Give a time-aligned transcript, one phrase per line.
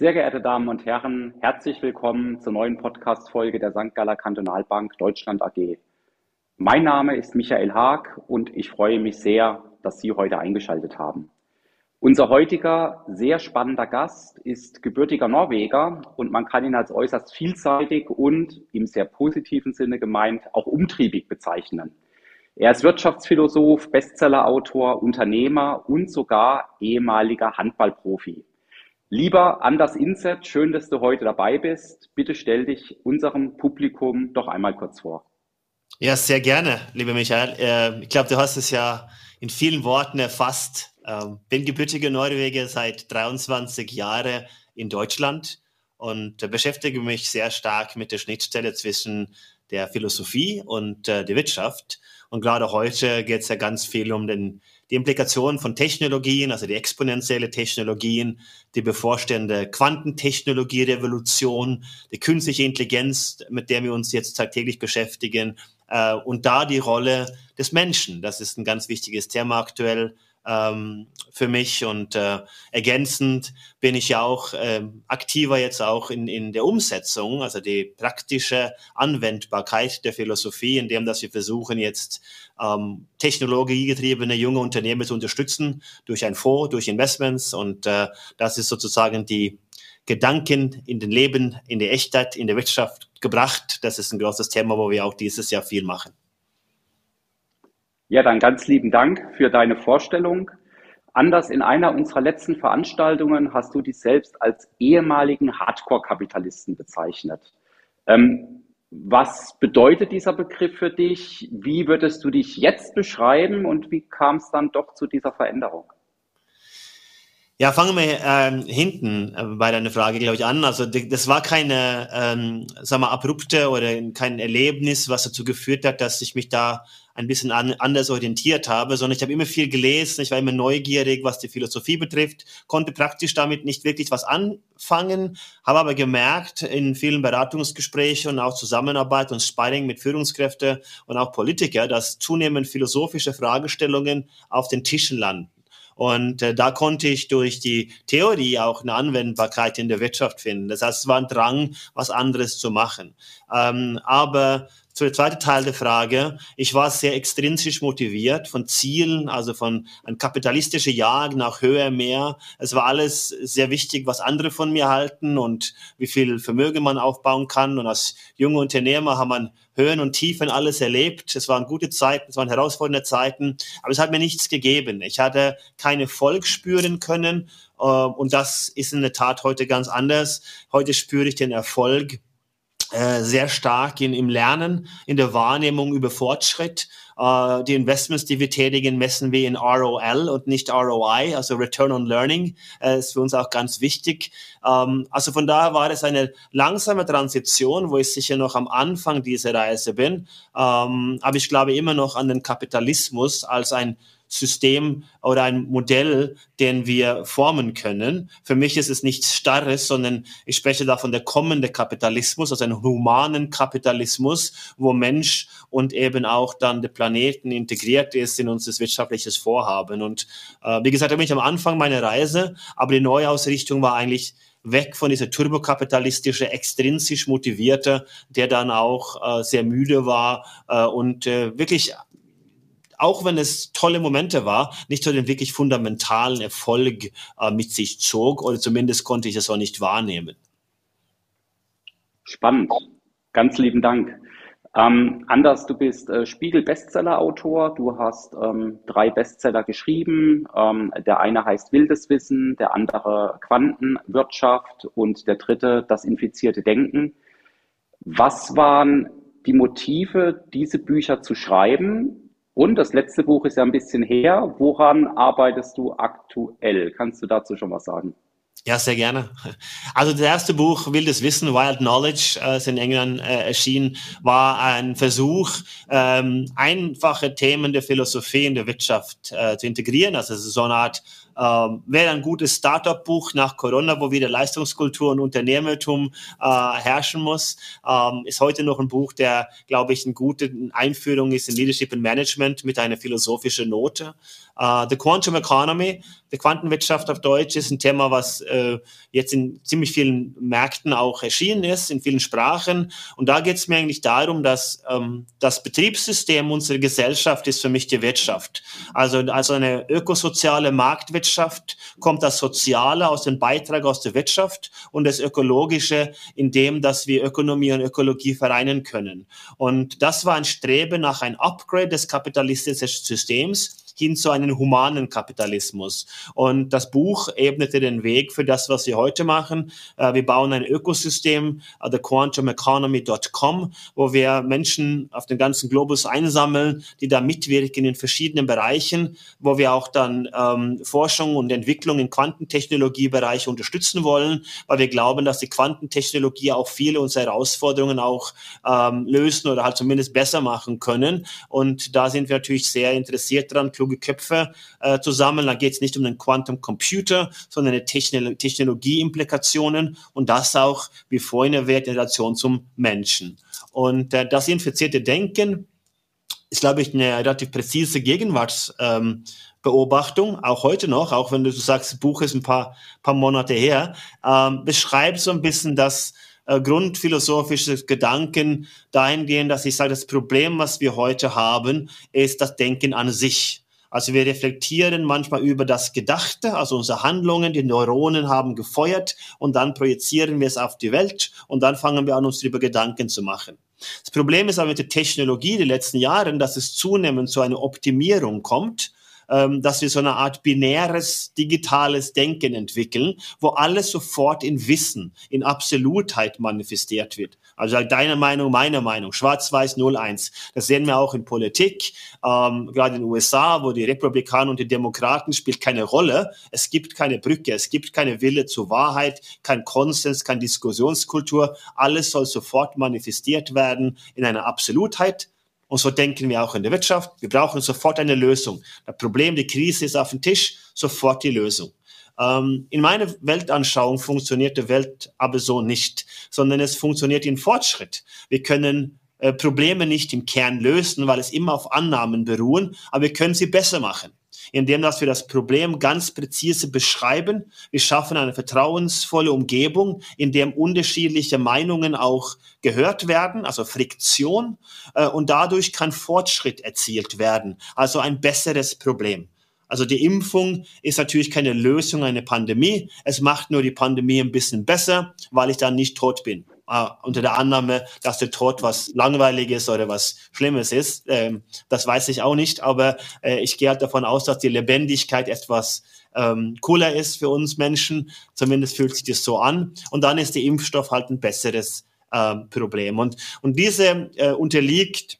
[0.00, 3.94] Sehr geehrte Damen und Herren, herzlich willkommen zur neuen Podcast-Folge der St.
[3.94, 5.76] Galler Kantonalbank Deutschland AG.
[6.56, 11.30] Mein Name ist Michael Haag und ich freue mich sehr, dass Sie heute eingeschaltet haben.
[11.98, 18.08] Unser heutiger sehr spannender Gast ist gebürtiger Norweger und man kann ihn als äußerst vielseitig
[18.08, 21.94] und im sehr positiven Sinne gemeint auch umtriebig bezeichnen.
[22.60, 28.44] Er ist Wirtschaftsphilosoph, Bestsellerautor, Unternehmer und sogar ehemaliger Handballprofi.
[29.08, 32.10] Lieber Anders Inset, schön, dass du heute dabei bist.
[32.14, 35.24] Bitte stell dich unserem Publikum doch einmal kurz vor.
[36.00, 37.56] Ja, sehr gerne, lieber Michael.
[37.58, 39.08] Äh, ich glaube, du hast es ja
[39.40, 40.94] in vielen Worten erfasst.
[41.06, 45.62] Ähm, bin gebürtiger Norweger seit 23 Jahren in Deutschland
[45.96, 49.34] und beschäftige mich sehr stark mit der Schnittstelle zwischen
[49.70, 52.00] der Philosophie und äh, der Wirtschaft.
[52.28, 56.66] Und gerade heute geht es ja ganz viel um den die Implikationen von Technologien, also
[56.66, 58.40] die exponentielle Technologien,
[58.74, 65.56] die bevorstehende Quantentechnologie-Revolution, die künstliche Intelligenz, mit der wir uns jetzt tagtäglich beschäftigen,
[65.88, 68.20] äh, und da die Rolle des Menschen.
[68.20, 72.40] Das ist ein ganz wichtiges Thema aktuell ähm, für mich und äh,
[72.72, 77.94] ergänzend bin ich ja auch äh, aktiver jetzt auch in, in der Umsetzung, also die
[77.96, 82.20] praktische Anwendbarkeit der Philosophie, indem dass wir versuchen jetzt
[82.60, 88.68] ähm, technologiegetriebene junge Unternehmen zu unterstützen durch ein Fonds, durch Investments und äh, das ist
[88.68, 89.58] sozusagen die
[90.06, 93.78] Gedanken in den Leben, in der Echtheit, in der Wirtschaft gebracht.
[93.82, 96.12] Das ist ein großes Thema, wo wir auch dieses Jahr viel machen.
[98.10, 100.50] Ja, dann ganz lieben Dank für deine Vorstellung.
[101.12, 107.54] Anders in einer unserer letzten Veranstaltungen hast du dich selbst als ehemaligen Hardcore-Kapitalisten bezeichnet.
[108.08, 111.48] Ähm, was bedeutet dieser Begriff für dich?
[111.52, 115.84] Wie würdest du dich jetzt beschreiben und wie kam es dann doch zu dieser Veränderung?
[117.60, 120.64] Ja, fangen wir ähm, hinten äh, bei deiner Frage, glaube ich, an.
[120.64, 126.00] Also das war keine, ähm, sagen wir, abrupte oder kein Erlebnis, was dazu geführt hat,
[126.00, 129.68] dass ich mich da ein bisschen an, anders orientiert habe, sondern ich habe immer viel
[129.68, 134.24] gelesen, ich war immer neugierig, was die Philosophie betrifft, konnte praktisch damit nicht wirklich was
[134.24, 141.18] anfangen, habe aber gemerkt in vielen Beratungsgesprächen und auch Zusammenarbeit und Sparring mit Führungskräften und
[141.18, 145.50] auch Politiker, dass zunehmend philosophische Fragestellungen auf den Tischen landen.
[146.00, 150.68] Und äh, da konnte ich durch die Theorie auch eine Anwendbarkeit in der Wirtschaft finden.
[150.68, 153.14] Das heißt, es war ein Drang, was anderes zu machen.
[153.52, 156.38] Ähm, aber zur zweiten Teil der Frage.
[156.56, 162.38] Ich war sehr extrinsisch motiviert von Zielen, also von ein kapitalistischer Jagd nach höher, mehr.
[162.58, 166.98] Es war alles sehr wichtig, was andere von mir halten und wie viel Vermögen man
[166.98, 167.78] aufbauen kann.
[167.78, 171.34] Und als junger Unternehmer haben man Höhen und Tiefen alles erlebt.
[171.34, 175.00] Es waren gute Zeiten, es waren herausfordernde Zeiten, aber es hat mir nichts gegeben.
[175.00, 179.88] Ich hatte keinen Erfolg spüren können äh, und das ist in der Tat heute ganz
[179.88, 180.42] anders.
[180.72, 182.20] Heute spüre ich den Erfolg
[182.92, 186.88] äh, sehr stark in, im Lernen, in der Wahrnehmung über Fortschritt.
[187.16, 191.92] Äh, die Investments, die wir tätigen, messen wir in ROL und nicht ROI, also Return
[191.92, 194.32] on Learning, äh, ist für uns auch ganz wichtig.
[194.66, 199.22] Ähm, also von daher war es eine langsame Transition, wo ich sicher noch am Anfang
[199.22, 200.26] dieser Reise bin.
[200.56, 203.98] Ähm, aber ich glaube immer noch an den Kapitalismus als ein
[204.32, 208.30] System oder ein Modell, den wir formen können.
[208.44, 212.64] Für mich ist es nichts Starres, sondern ich spreche da von der kommende Kapitalismus, also
[212.64, 218.70] einen humanen Kapitalismus, wo Mensch und eben auch dann der Planeten integriert ist in unser
[218.78, 220.00] wirtschaftliches Vorhaben.
[220.00, 220.28] Und
[220.62, 224.34] äh, wie gesagt, da bin ich am Anfang meiner Reise, aber die Neuausrichtung war eigentlich
[224.62, 231.26] weg von dieser turbokapitalistische, extrinsisch motivierte, der dann auch äh, sehr müde war äh, und
[231.26, 231.94] äh, wirklich
[233.00, 238.00] auch wenn es tolle Momente war, nicht so den wirklich fundamentalen Erfolg äh, mit sich
[238.00, 240.36] zog oder zumindest konnte ich es auch nicht wahrnehmen.
[242.24, 242.70] Spannend.
[243.32, 244.20] Ganz lieben Dank.
[244.76, 247.74] Ähm, Anders, du bist äh, Spiegel-Bestseller-Autor.
[247.74, 250.46] Du hast ähm, drei Bestseller geschrieben.
[250.54, 257.14] Ähm, der eine heißt Wildes Wissen, der andere Quantenwirtschaft und der dritte Das infizierte Denken.
[258.00, 259.08] Was waren
[259.46, 262.29] die Motive, diese Bücher zu schreiben?
[262.60, 264.54] Und das letzte Buch ist ja ein bisschen her.
[264.58, 266.90] Woran arbeitest du aktuell?
[266.90, 268.14] Kannst du dazu schon was sagen?
[268.66, 269.30] Ja, sehr gerne.
[269.94, 274.60] Also das erste Buch, Wildes Wissen, Wild Knowledge, äh, ist in England äh, erschienen, war
[274.60, 275.50] ein Versuch,
[275.88, 280.14] ähm, einfache Themen der Philosophie in der Wirtschaft äh, zu integrieren.
[280.14, 281.02] Also es ist so eine Art
[281.40, 287.56] ähm, wäre ein gutes Startup-Buch nach Corona, wo wieder Leistungskultur und Unternehmertum äh, herrschen muss.
[287.86, 291.92] Ähm, ist heute noch ein Buch, der, glaube ich, eine gute Einführung ist in Leadership
[291.94, 294.14] and Management mit einer philosophischen Note.
[294.60, 296.02] Uh, the Quantum Economy,
[296.32, 298.78] die Quantenwirtschaft auf Deutsch, ist ein Thema, was äh,
[299.10, 302.92] jetzt in ziemlich vielen Märkten auch erschienen ist, in vielen Sprachen.
[303.16, 307.70] Und da geht es mir eigentlich darum, dass ähm, das Betriebssystem unserer Gesellschaft ist für
[307.70, 308.62] mich die Wirtschaft.
[308.92, 315.04] Also, also eine ökosoziale Marktwirtschaft kommt das Soziale aus dem Beitrag aus der Wirtschaft und
[315.04, 319.26] das Ökologische in dem, dass wir Ökonomie und Ökologie vereinen können.
[319.56, 325.08] Und das war ein Streben nach ein Upgrade des kapitalistischen Systems hin zu einem humanen
[325.08, 326.06] Kapitalismus.
[326.34, 329.70] Und das Buch ebnete den Weg für das, was wir heute machen.
[329.96, 336.84] Äh, wir bauen ein Ökosystem, uh, thequantumeconomy.com, wo wir Menschen auf den ganzen Globus einsammeln,
[337.00, 342.10] die da mitwirken in verschiedenen Bereichen, wo wir auch dann ähm, Forschung und Entwicklung im
[342.10, 348.32] Quantentechnologiebereich unterstützen wollen, weil wir glauben, dass die Quantentechnologie auch viele unserer Herausforderungen auch
[348.66, 351.26] ähm, lösen oder halt zumindest besser machen können.
[351.48, 355.46] Und da sind wir natürlich sehr interessiert dran, kluge Köpfe äh, zu sammeln.
[355.46, 360.90] Da geht es nicht um den Quantum Computer, sondern eine Techn Technologie-Implikationen und das auch,
[361.08, 363.38] wie vorhin erwähnt, in Relation zum Menschen.
[363.72, 365.66] Und äh, das infizierte Denken
[366.50, 371.92] ist, glaube ich, eine relativ präzise Gegenwartsbeobachtung, ähm, auch heute noch, auch wenn du sagst,
[371.92, 373.94] das Buch ist ein paar, paar Monate her,
[374.24, 376.14] ähm, beschreibt so ein bisschen das
[376.50, 382.56] äh, grundphilosophische Gedanken dahingehend, dass ich sage, das Problem, was wir heute haben, ist das
[382.56, 383.59] Denken an sich.
[383.90, 389.56] Also wir reflektieren manchmal über das Gedachte, also unsere Handlungen, die Neuronen haben gefeuert und
[389.56, 393.08] dann projizieren wir es auf die Welt und dann fangen wir an, uns darüber Gedanken
[393.08, 393.58] zu machen.
[394.04, 397.60] Das Problem ist aber mit der Technologie der letzten Jahren, dass es zunehmend zu einer
[397.60, 398.92] Optimierung kommt
[399.30, 405.14] ähm, dass wir so eine Art binäres digitales Denken entwickeln, wo alles sofort in Wissen,
[405.30, 407.38] in Absolutheit manifestiert wird.
[407.60, 410.32] Also deine Meinung, meine Meinung, schwarz-weiß 01.
[410.54, 411.92] Das sehen wir auch in Politik,
[412.24, 416.30] ähm, gerade in den USA, wo die Republikaner und die Demokraten spielt keine Rolle.
[416.50, 421.54] Es gibt keine Brücke, es gibt keine Wille zur Wahrheit, kein Konsens, keine Diskussionskultur.
[421.76, 425.28] Alles soll sofort manifestiert werden in einer Absolutheit.
[425.68, 427.12] Und so denken wir auch in der Wirtschaft.
[427.20, 428.62] Wir brauchen sofort eine Lösung.
[428.86, 431.72] Das Problem, die Krise ist auf dem Tisch, sofort die Lösung.
[432.20, 438.04] Ähm, in meiner Weltanschauung funktioniert die Welt aber so nicht, sondern es funktioniert in Fortschritt.
[438.28, 443.02] Wir können äh, Probleme nicht im Kern lösen, weil es immer auf Annahmen beruhen, aber
[443.02, 444.12] wir können sie besser machen
[444.52, 447.52] indem dass wir das Problem ganz präzise beschreiben.
[447.70, 454.58] Wir schaffen eine vertrauensvolle Umgebung, in dem unterschiedliche Meinungen auch gehört werden, also Friktion,
[454.94, 459.28] äh, und dadurch kann Fortschritt erzielt werden, also ein besseres Problem.
[459.70, 462.90] Also die Impfung ist natürlich keine Lösung einer Pandemie.
[463.04, 466.86] Es macht nur die Pandemie ein bisschen besser, weil ich dann nicht tot bin äh,
[467.02, 471.04] unter der Annahme, dass der Tod was Langweiliges oder was Schlimmes ist.
[471.08, 474.48] Ähm, das weiß ich auch nicht, aber äh, ich gehe halt davon aus, dass die
[474.48, 475.82] Lebendigkeit etwas
[476.14, 478.10] ähm, cooler ist für uns Menschen.
[478.34, 479.74] Zumindest fühlt sich das so an.
[479.90, 482.98] Und dann ist der Impfstoff halt ein besseres äh, Problem.
[482.98, 485.18] Und, und diese äh, unterliegt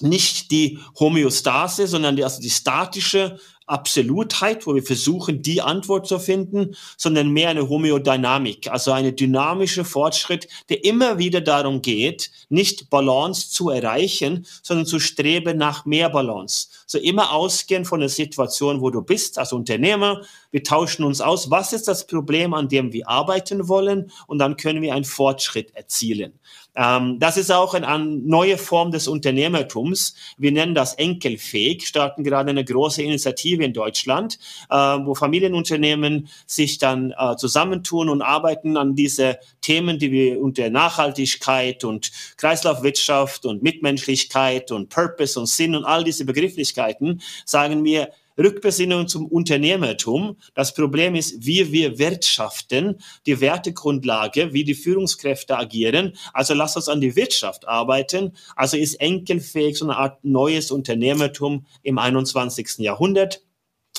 [0.00, 6.18] nicht die Homöostase, sondern die, also die statische Absolutheit, wo wir versuchen, die Antwort zu
[6.18, 12.90] finden, sondern mehr eine Homöodynamik, also eine dynamische Fortschritt, der immer wieder darum geht, nicht
[12.90, 16.68] Balance zu erreichen, sondern zu streben nach mehr Balance.
[16.86, 20.20] So immer ausgehen von der Situation, wo du bist als Unternehmer.
[20.50, 21.50] Wir tauschen uns aus.
[21.50, 24.10] Was ist das Problem, an dem wir arbeiten wollen?
[24.26, 26.38] Und dann können wir einen Fortschritt erzielen.
[26.76, 30.14] Ähm, das ist auch eine, eine neue Form des Unternehmertums.
[30.36, 34.38] Wir nennen das enkelfähig, starten gerade eine große Initiative in Deutschland,
[34.70, 40.70] äh, wo Familienunternehmen sich dann äh, zusammentun und arbeiten an diese Themen, die wir unter
[40.70, 48.10] Nachhaltigkeit und Kreislaufwirtschaft und Mitmenschlichkeit und Purpose und Sinn und all diese Begrifflichkeiten sagen wir,
[48.38, 50.36] Rückbesinnung zum Unternehmertum.
[50.54, 56.16] Das Problem ist, wie wir wirtschaften, die Wertegrundlage, wie die Führungskräfte agieren.
[56.32, 58.32] Also lass uns an die Wirtschaft arbeiten.
[58.56, 62.78] Also ist enkelfähig so eine Art neues Unternehmertum im 21.
[62.78, 63.42] Jahrhundert.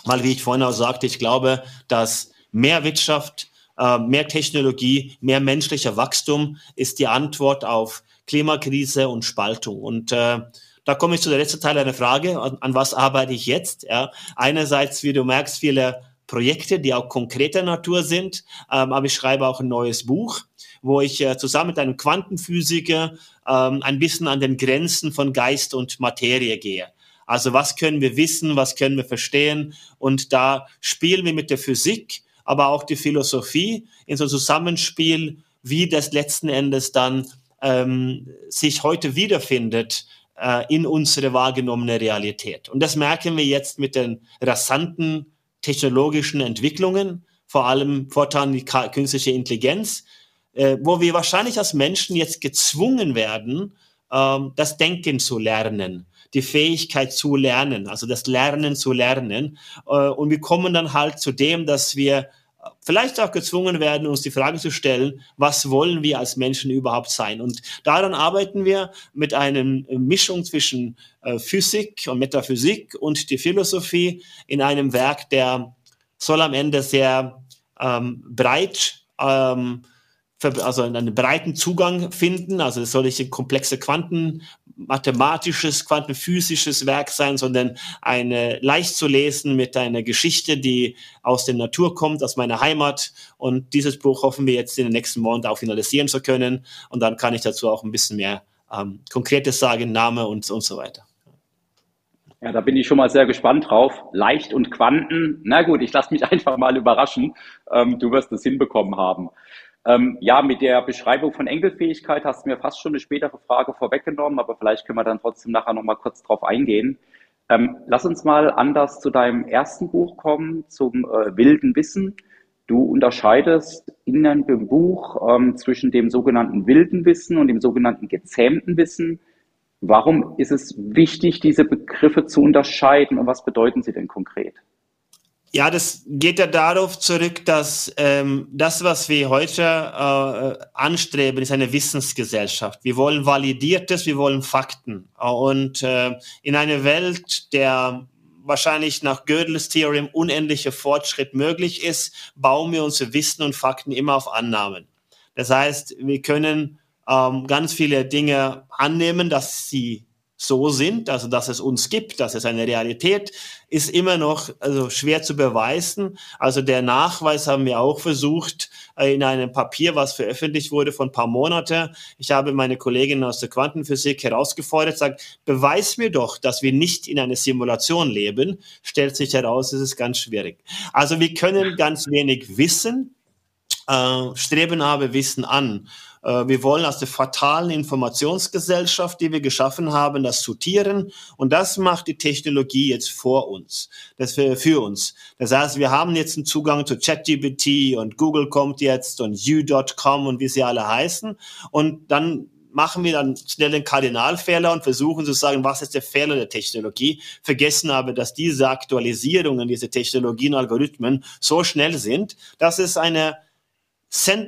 [0.04, 5.40] Weil, wie ich vorhin auch sagte, ich glaube, dass mehr Wirtschaft, äh, mehr Technologie, mehr
[5.40, 9.82] menschlicher Wachstum ist die Antwort auf Klimakrise und Spaltung.
[9.82, 10.42] Und äh,
[10.86, 12.40] da komme ich zu der letzten Teil einer Frage.
[12.40, 13.84] An, an was arbeite ich jetzt?
[13.84, 19.14] Ja, einerseits, wie du merkst, viele Projekte, die auch konkreter Natur sind, ähm, aber ich
[19.14, 20.42] schreibe auch ein neues Buch,
[20.82, 23.14] wo ich äh, zusammen mit einem Quantenphysiker
[23.48, 26.88] ähm, ein bisschen an den Grenzen von Geist und Materie gehe.
[27.28, 31.58] Also was können wir wissen, was können wir verstehen und da spielen wir mit der
[31.58, 37.28] Physik, aber auch die Philosophie in so einem Zusammenspiel, wie das letzten Endes dann
[37.62, 40.06] ähm, sich heute wiederfindet
[40.38, 42.70] äh, in unsere wahrgenommene Realität.
[42.70, 49.32] Und das merken wir jetzt mit den rasanten technologischen Entwicklungen, vor allem fortan die künstliche
[49.32, 50.04] Intelligenz,
[50.54, 53.76] äh, wo wir wahrscheinlich als Menschen jetzt gezwungen werden,
[54.12, 59.58] äh, das Denken zu lernen, die Fähigkeit zu lernen, also das Lernen zu lernen.
[59.88, 62.30] Äh, und wir kommen dann halt zu dem, dass wir
[62.82, 67.10] vielleicht auch gezwungen werden, uns die Frage zu stellen, was wollen wir als Menschen überhaupt
[67.10, 67.42] sein?
[67.42, 74.24] Und daran arbeiten wir mit einer Mischung zwischen äh, Physik und Metaphysik und die Philosophie
[74.48, 75.76] in einem Werk, der
[76.18, 77.44] soll am Ende sehr
[77.80, 79.84] ähm, breit ähm,
[80.44, 82.62] also einen breiten Zugang finden.
[82.62, 83.80] Also es soll komplexe
[84.76, 91.56] quantenmathematisches, quantenphysisches Werk sein, sondern eine leicht zu lesen mit einer Geschichte, die aus der
[91.56, 93.12] Natur kommt, aus meiner Heimat.
[93.38, 96.66] Und dieses Buch hoffen wir jetzt in den nächsten Monaten auch finalisieren zu können.
[96.90, 100.64] Und dann kann ich dazu auch ein bisschen mehr ähm, Konkretes sagen, Name und, und
[100.64, 101.04] so weiter.
[102.42, 103.94] Ja, da bin ich schon mal sehr gespannt drauf.
[104.12, 105.42] Leicht und Quanten.
[105.44, 107.34] Na gut, ich lasse mich einfach mal überraschen.
[107.72, 109.30] Ähm, du wirst es hinbekommen haben.
[109.88, 113.74] Ähm, ja, mit der Beschreibung von Enkelfähigkeit hast du mir fast schon eine spätere Frage
[113.74, 116.98] vorweggenommen, aber vielleicht können wir dann trotzdem nachher noch mal kurz drauf eingehen.
[117.50, 122.16] Ähm, lass uns mal anders zu deinem ersten Buch kommen, zum äh, wilden Wissen.
[122.66, 128.78] Du unterscheidest in deinem Buch ähm, zwischen dem sogenannten wilden Wissen und dem sogenannten gezähmten
[128.78, 129.20] Wissen.
[129.82, 134.56] Warum ist es wichtig, diese Begriffe zu unterscheiden und was bedeuten sie denn konkret?
[135.56, 141.52] Ja, das geht ja darauf zurück, dass ähm, das, was wir heute äh, anstreben, ist
[141.54, 142.84] eine Wissensgesellschaft.
[142.84, 145.08] Wir wollen Validiertes, wir wollen Fakten.
[145.18, 148.06] Und äh, in einer Welt, der
[148.44, 154.16] wahrscheinlich nach Gödels Theorem unendlicher Fortschritt möglich ist, bauen wir unsere Wissen und Fakten immer
[154.16, 154.90] auf Annahmen.
[155.36, 160.05] Das heißt, wir können ähm, ganz viele Dinge annehmen, dass sie
[160.38, 163.32] so sind, also dass es uns gibt, dass es eine Realität
[163.70, 166.18] ist immer noch also schwer zu beweisen.
[166.40, 171.10] Also der Nachweis haben wir auch versucht äh, in einem Papier, was veröffentlicht wurde von
[171.10, 171.92] ein paar Monate.
[172.18, 177.08] Ich habe meine Kollegin aus der Quantenphysik herausgefordert, sagt, beweis mir doch, dass wir nicht
[177.08, 178.60] in einer Simulation leben.
[178.84, 180.58] Stellt sich heraus, es ist ganz schwierig.
[180.94, 183.16] Also wir können ganz wenig wissen,
[183.88, 185.88] äh, streben aber Wissen an.
[186.26, 191.12] Äh, wir wollen aus der fatalen Informationsgesellschaft, die wir geschaffen haben, das sortieren.
[191.38, 195.14] Und das macht die Technologie jetzt vor uns, das für, uns.
[195.38, 200.28] Das heißt, wir haben jetzt einen Zugang zu ChatGPT und Google kommt jetzt und U.com
[200.28, 201.38] und wie sie alle heißen.
[201.72, 206.02] Und dann machen wir dann schnell den Kardinalfehler und versuchen zu sagen, was ist der
[206.02, 212.80] Fehler der Technologie, vergessen aber, dass diese Aktualisierungen, diese Technologien, Algorithmen so schnell sind, dass
[212.80, 213.38] es eine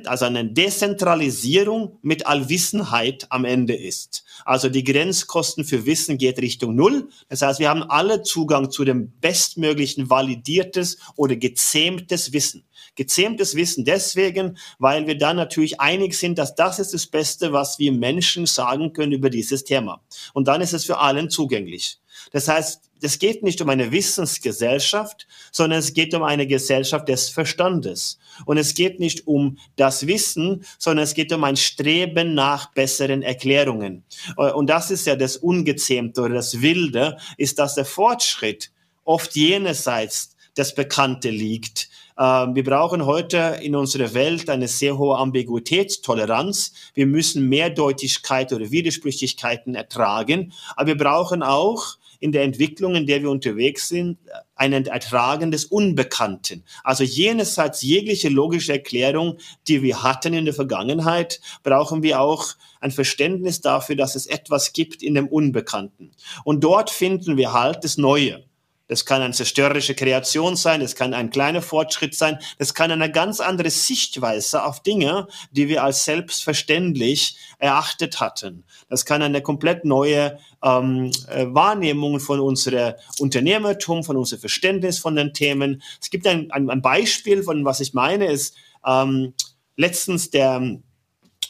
[0.06, 4.24] also eine Dezentralisierung mit Allwissenheit am Ende ist.
[4.44, 7.08] Also die Grenzkosten für Wissen geht Richtung Null.
[7.28, 12.64] Das heißt, wir haben alle Zugang zu dem bestmöglichen validiertes oder gezähmtes Wissen.
[12.94, 17.78] Gezähmtes Wissen deswegen, weil wir dann natürlich einig sind, dass das ist das Beste, was
[17.78, 20.00] wir Menschen sagen können über dieses Thema.
[20.32, 21.98] Und dann ist es für allen zugänglich.
[22.32, 27.28] Das heißt, es geht nicht um eine Wissensgesellschaft, sondern es geht um eine Gesellschaft des
[27.28, 28.18] Verstandes.
[28.46, 33.22] Und es geht nicht um das Wissen, sondern es geht um ein Streben nach besseren
[33.22, 34.04] Erklärungen.
[34.36, 38.70] Und das ist ja das Ungezähmte oder das Wilde, ist, dass der Fortschritt
[39.04, 41.88] oft jenerseits das Bekannte liegt.
[42.18, 46.72] Ähm, wir brauchen heute in unserer Welt eine sehr hohe Ambiguitätstoleranz.
[46.94, 50.52] Wir müssen Mehrdeutigkeit oder Widersprüchlichkeiten ertragen.
[50.74, 54.18] Aber wir brauchen auch in der Entwicklung, in der wir unterwegs sind,
[54.54, 56.64] ein Ertragen des Unbekannten.
[56.82, 62.90] Also jenesseits jegliche logische Erklärung, die wir hatten in der Vergangenheit, brauchen wir auch ein
[62.90, 66.12] Verständnis dafür, dass es etwas gibt in dem Unbekannten.
[66.44, 68.44] Und dort finden wir halt das Neue.
[68.88, 73.12] Das kann eine zerstörerische Kreation sein, das kann ein kleiner Fortschritt sein, das kann eine
[73.12, 78.64] ganz andere Sichtweise auf Dinge, die wir als selbstverständlich erachtet hatten.
[78.88, 85.16] Das kann eine komplett neue ähm, äh, Wahrnehmung von unserer Unternehmertum, von unserem Verständnis von
[85.16, 85.82] den Themen.
[86.00, 89.34] Es gibt ein, ein, ein Beispiel von was ich meine, ist ähm,
[89.76, 90.78] letztens der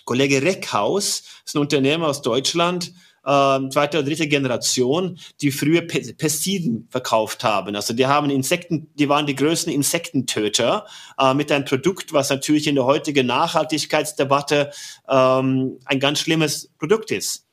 [0.04, 2.92] Kollege Reckhaus, ist ein Unternehmer aus Deutschland,
[3.28, 7.76] äh, zweite oder dritte Generation, die früher Pestiziden verkauft haben.
[7.76, 10.86] Also die haben Insekten, die waren die größten Insektentöter
[11.18, 14.70] äh, mit einem Produkt, was natürlich in der heutigen Nachhaltigkeitsdebatte
[15.08, 17.44] ähm, ein ganz schlimmes Produkt ist.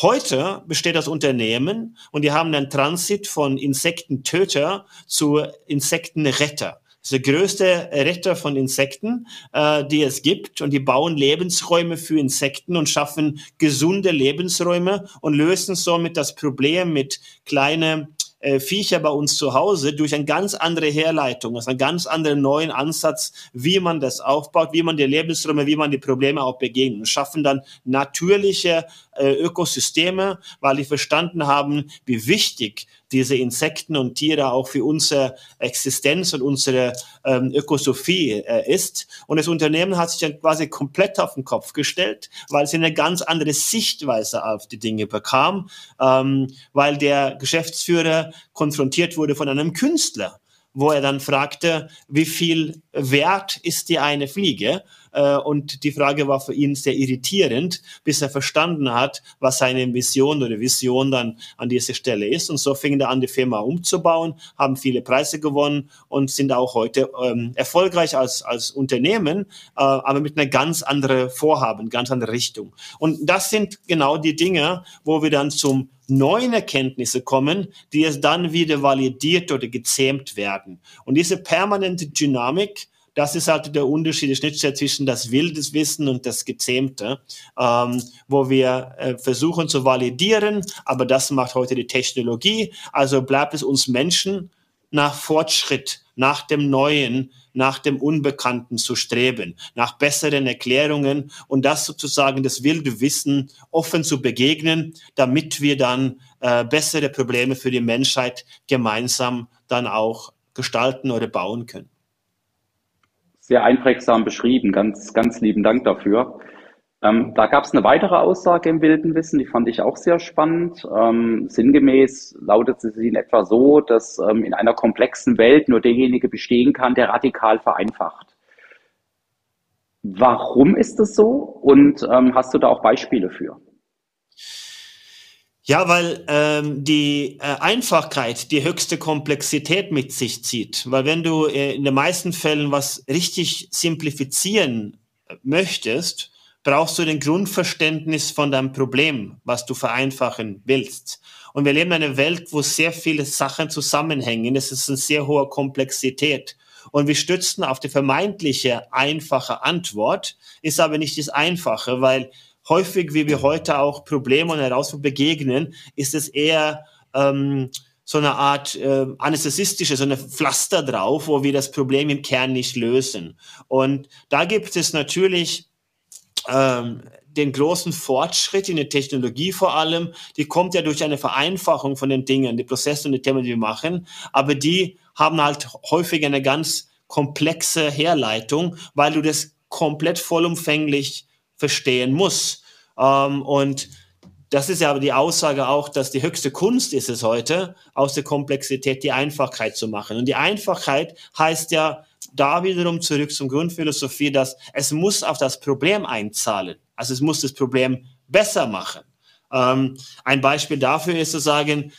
[0.00, 6.80] Heute besteht das Unternehmen und die haben einen Transit von Insektentöter zu Insektenretter.
[7.04, 10.62] Das ist der größte Retter von Insekten, äh, die es gibt.
[10.62, 16.94] Und die bauen Lebensräume für Insekten und schaffen gesunde Lebensräume und lösen somit das Problem
[16.94, 21.78] mit kleinen äh, Viecher bei uns zu Hause durch eine ganz andere Herleitung, also einen
[21.78, 25.98] ganz anderen neuen Ansatz, wie man das aufbaut, wie man die Lebensräume, wie man die
[25.98, 32.86] Probleme auch begegnet und schaffen dann natürliche äh, Ökosysteme, weil die verstanden haben, wie wichtig
[33.12, 36.92] diese Insekten und Tiere auch für unsere Existenz und unsere
[37.24, 39.06] ähm, Ökosophie äh, ist.
[39.26, 42.92] Und das Unternehmen hat sich dann quasi komplett auf den Kopf gestellt, weil sie eine
[42.92, 45.68] ganz andere Sichtweise auf die Dinge bekam,
[46.00, 50.40] ähm, weil der Geschäftsführer konfrontiert wurde von einem Künstler
[50.74, 54.82] wo er dann fragte, wie viel wert ist die eine Fliege?
[55.14, 59.86] Äh, und die Frage war für ihn sehr irritierend, bis er verstanden hat, was seine
[59.86, 62.50] Mission oder Vision dann an dieser Stelle ist.
[62.50, 66.74] Und so fing er an, die Firma umzubauen, haben viele Preise gewonnen und sind auch
[66.74, 72.32] heute ähm, erfolgreich als, als Unternehmen, äh, aber mit einer ganz anderen Vorhaben, ganz andere
[72.32, 72.74] Richtung.
[72.98, 78.20] Und das sind genau die Dinge, wo wir dann zum neuen Erkenntnisse kommen, die es
[78.20, 80.80] dann wieder validiert oder gezähmt werden.
[81.04, 86.08] Und diese permanente Dynamik, das ist halt der Unterschied, die Schnittstelle zwischen das wildes Wissen
[86.08, 87.20] und das Gezähmte,
[87.58, 92.72] ähm, wo wir äh, versuchen zu validieren, aber das macht heute die Technologie.
[92.92, 94.50] Also bleibt es uns Menschen
[94.90, 101.84] nach Fortschritt, nach dem Neuen, nach dem Unbekannten zu streben, nach besseren Erklärungen und das
[101.84, 107.80] sozusagen das wilde Wissen offen zu begegnen, damit wir dann äh, bessere Probleme für die
[107.80, 111.93] Menschheit gemeinsam dann auch gestalten oder bauen können
[113.46, 114.72] sehr einprägsam beschrieben.
[114.72, 116.38] Ganz, ganz lieben Dank dafür.
[117.02, 120.18] Ähm, da gab es eine weitere Aussage im Wilden Wissen, die fand ich auch sehr
[120.18, 120.82] spannend.
[120.96, 126.30] Ähm, sinngemäß lautet sie in etwa so, dass ähm, in einer komplexen Welt nur derjenige
[126.30, 128.34] bestehen kann, der radikal vereinfacht.
[130.02, 131.26] Warum ist es so?
[131.26, 133.60] Und ähm, hast du da auch Beispiele für?
[135.66, 140.84] Ja, weil ähm, die äh, Einfachkeit die höchste Komplexität mit sich zieht.
[140.90, 146.32] Weil wenn du äh, in den meisten Fällen was richtig simplifizieren äh, möchtest,
[146.64, 151.22] brauchst du den Grundverständnis von deinem Problem, was du vereinfachen willst.
[151.54, 154.56] Und wir leben in einer Welt, wo sehr viele Sachen zusammenhängen.
[154.56, 156.58] Es ist eine sehr hohe Komplexität.
[156.90, 162.30] Und wir stützen auf die vermeintliche einfache Antwort, ist aber nicht das Einfache, weil
[162.68, 167.70] häufig, wie wir heute auch Probleme und Herausforderungen begegnen, ist es eher ähm,
[168.04, 172.52] so eine Art äh, anästhesistische, so eine Pflaster drauf, wo wir das Problem im Kern
[172.52, 173.38] nicht lösen.
[173.68, 175.68] Und da gibt es natürlich
[176.48, 181.96] ähm, den großen Fortschritt in der Technologie vor allem, die kommt ja durch eine Vereinfachung
[181.96, 185.68] von den Dingen, die Prozesse und die Themen, die wir machen, aber die haben halt
[185.90, 192.62] häufig eine ganz komplexe Herleitung, weil du das komplett vollumfänglich verstehen muss.
[192.98, 193.88] Ähm, und
[194.50, 198.14] das ist ja aber die Aussage auch, dass die höchste Kunst ist es heute, aus
[198.14, 200.16] der Komplexität die Einfachheit zu machen.
[200.16, 205.60] Und die Einfachheit heißt ja da wiederum zurück zum Grundphilosophie, dass es muss auf das
[205.60, 206.76] Problem einzahlen.
[206.96, 209.02] Also es muss das Problem besser machen.
[209.52, 211.92] Ähm, ein Beispiel dafür ist zu sagen,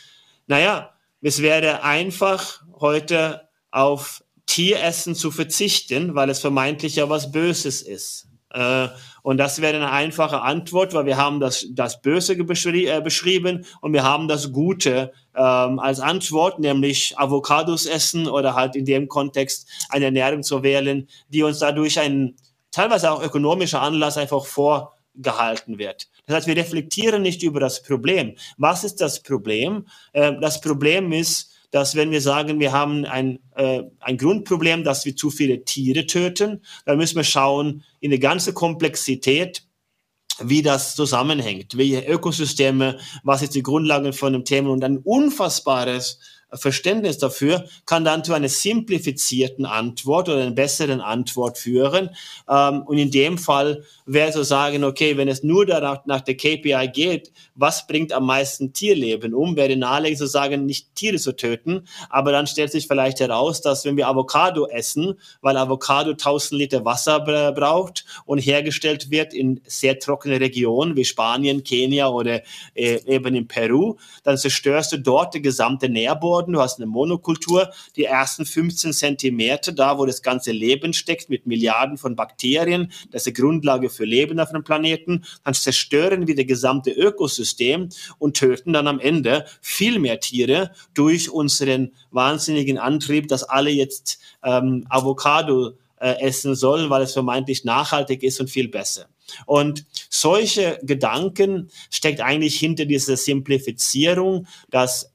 [0.46, 7.82] naja, es wäre einfach heute auf Tieressen zu verzichten, weil es vermeintlich ja was Böses
[7.82, 8.28] ist.
[8.56, 8.88] Äh,
[9.22, 13.66] und das wäre eine einfache Antwort, weil wir haben das, das Böse beschri äh, beschrieben
[13.80, 19.08] und wir haben das Gute ähm, als Antwort, nämlich Avocados essen oder halt in dem
[19.08, 22.36] Kontext eine Ernährung zu wählen, die uns dadurch ein
[22.70, 26.08] teilweise auch ökonomischer Anlass einfach vorgehalten wird.
[26.26, 28.36] Das heißt, wir reflektieren nicht über das Problem.
[28.56, 29.86] Was ist das Problem?
[30.12, 35.04] Äh, das Problem ist, dass wenn wir sagen, wir haben ein, äh, ein Grundproblem, dass
[35.04, 39.64] wir zu viele Tiere töten, dann müssen wir schauen in die ganze Komplexität,
[40.40, 46.20] wie das zusammenhängt, welche Ökosysteme, was ist die Grundlage von dem Thema und ein unfassbares
[46.56, 52.10] Verständnis dafür kann dann zu einer simplifizierten Antwort oder einer besseren Antwort führen.
[52.48, 56.36] Ähm, und in dem Fall wäre zu sagen, okay, wenn es nur danach, nach der
[56.36, 61.32] KPI geht, was bringt am meisten Tierleben um, wäre naheliegend zu sagen, nicht Tiere zu
[61.32, 61.86] töten.
[62.08, 66.84] Aber dann stellt sich vielleicht heraus, dass wenn wir Avocado essen, weil Avocado 1000 Liter
[66.84, 72.42] Wasser braucht und hergestellt wird in sehr trockene Regionen wie Spanien, Kenia oder
[72.74, 76.45] äh, eben in Peru, dann zerstörst du dort den gesamten Nährboden.
[76.52, 81.46] Du hast eine Monokultur, die ersten 15 Zentimeter, da wo das ganze Leben steckt, mit
[81.46, 86.34] Milliarden von Bakterien, das ist die Grundlage für Leben auf dem Planeten, dann zerstören wir
[86.34, 93.28] das gesamte Ökosystem und töten dann am Ende viel mehr Tiere durch unseren wahnsinnigen Antrieb,
[93.28, 98.68] dass alle jetzt ähm, Avocado äh, essen sollen, weil es vermeintlich nachhaltig ist und viel
[98.68, 99.06] besser.
[99.44, 105.12] Und solche Gedanken steckt eigentlich hinter dieser Simplifizierung, das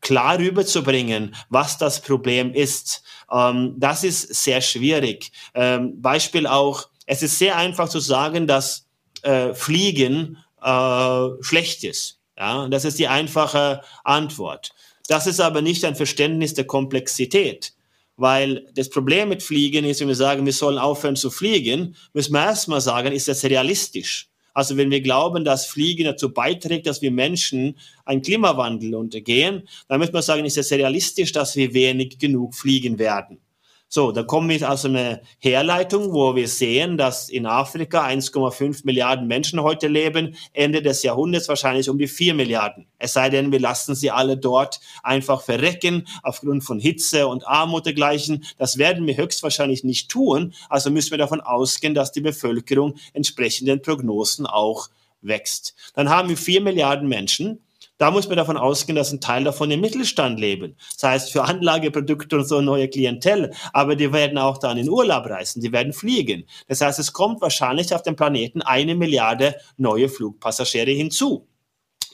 [0.00, 3.02] klar rüberzubringen, was das Problem ist.
[3.30, 5.32] Ähm, das ist sehr schwierig.
[5.54, 8.86] Ähm, Beispiel auch, es ist sehr einfach zu sagen, dass
[9.22, 12.18] äh, Fliegen äh, schlecht ist.
[12.38, 14.72] Ja, das ist die einfache Antwort.
[15.08, 17.74] Das ist aber nicht ein Verständnis der Komplexität.
[18.16, 22.32] Weil das Problem mit Fliegen ist, wenn wir sagen, wir sollen aufhören zu fliegen, müssen
[22.32, 24.29] wir erstmal sagen, ist das realistisch?
[24.60, 30.00] Also wenn wir glauben, dass Fliegen dazu beiträgt, dass wir Menschen einen Klimawandel untergehen, dann
[30.00, 33.38] müssen wir sagen, ist es realistisch, dass wir wenig genug fliegen werden.
[33.92, 39.26] So, da kommen wir aus einer Herleitung, wo wir sehen, dass in Afrika 1,5 Milliarden
[39.26, 42.86] Menschen heute leben, Ende des Jahrhunderts wahrscheinlich um die 4 Milliarden.
[42.98, 47.84] Es sei denn, wir lassen sie alle dort einfach verrecken aufgrund von Hitze und Armut
[47.84, 48.44] dergleichen.
[48.58, 50.54] Das werden wir höchstwahrscheinlich nicht tun.
[50.68, 54.88] Also müssen wir davon ausgehen, dass die Bevölkerung entsprechenden Prognosen auch
[55.20, 55.74] wächst.
[55.94, 57.58] Dann haben wir 4 Milliarden Menschen
[58.00, 60.74] da muss man davon ausgehen, dass ein Teil davon im Mittelstand leben.
[60.94, 63.52] Das heißt, für Anlageprodukte und so neue Klientel.
[63.74, 66.46] Aber die werden auch dann in Urlaub reisen, die werden fliegen.
[66.66, 71.46] Das heißt, es kommt wahrscheinlich auf dem Planeten eine Milliarde neue Flugpassagiere hinzu.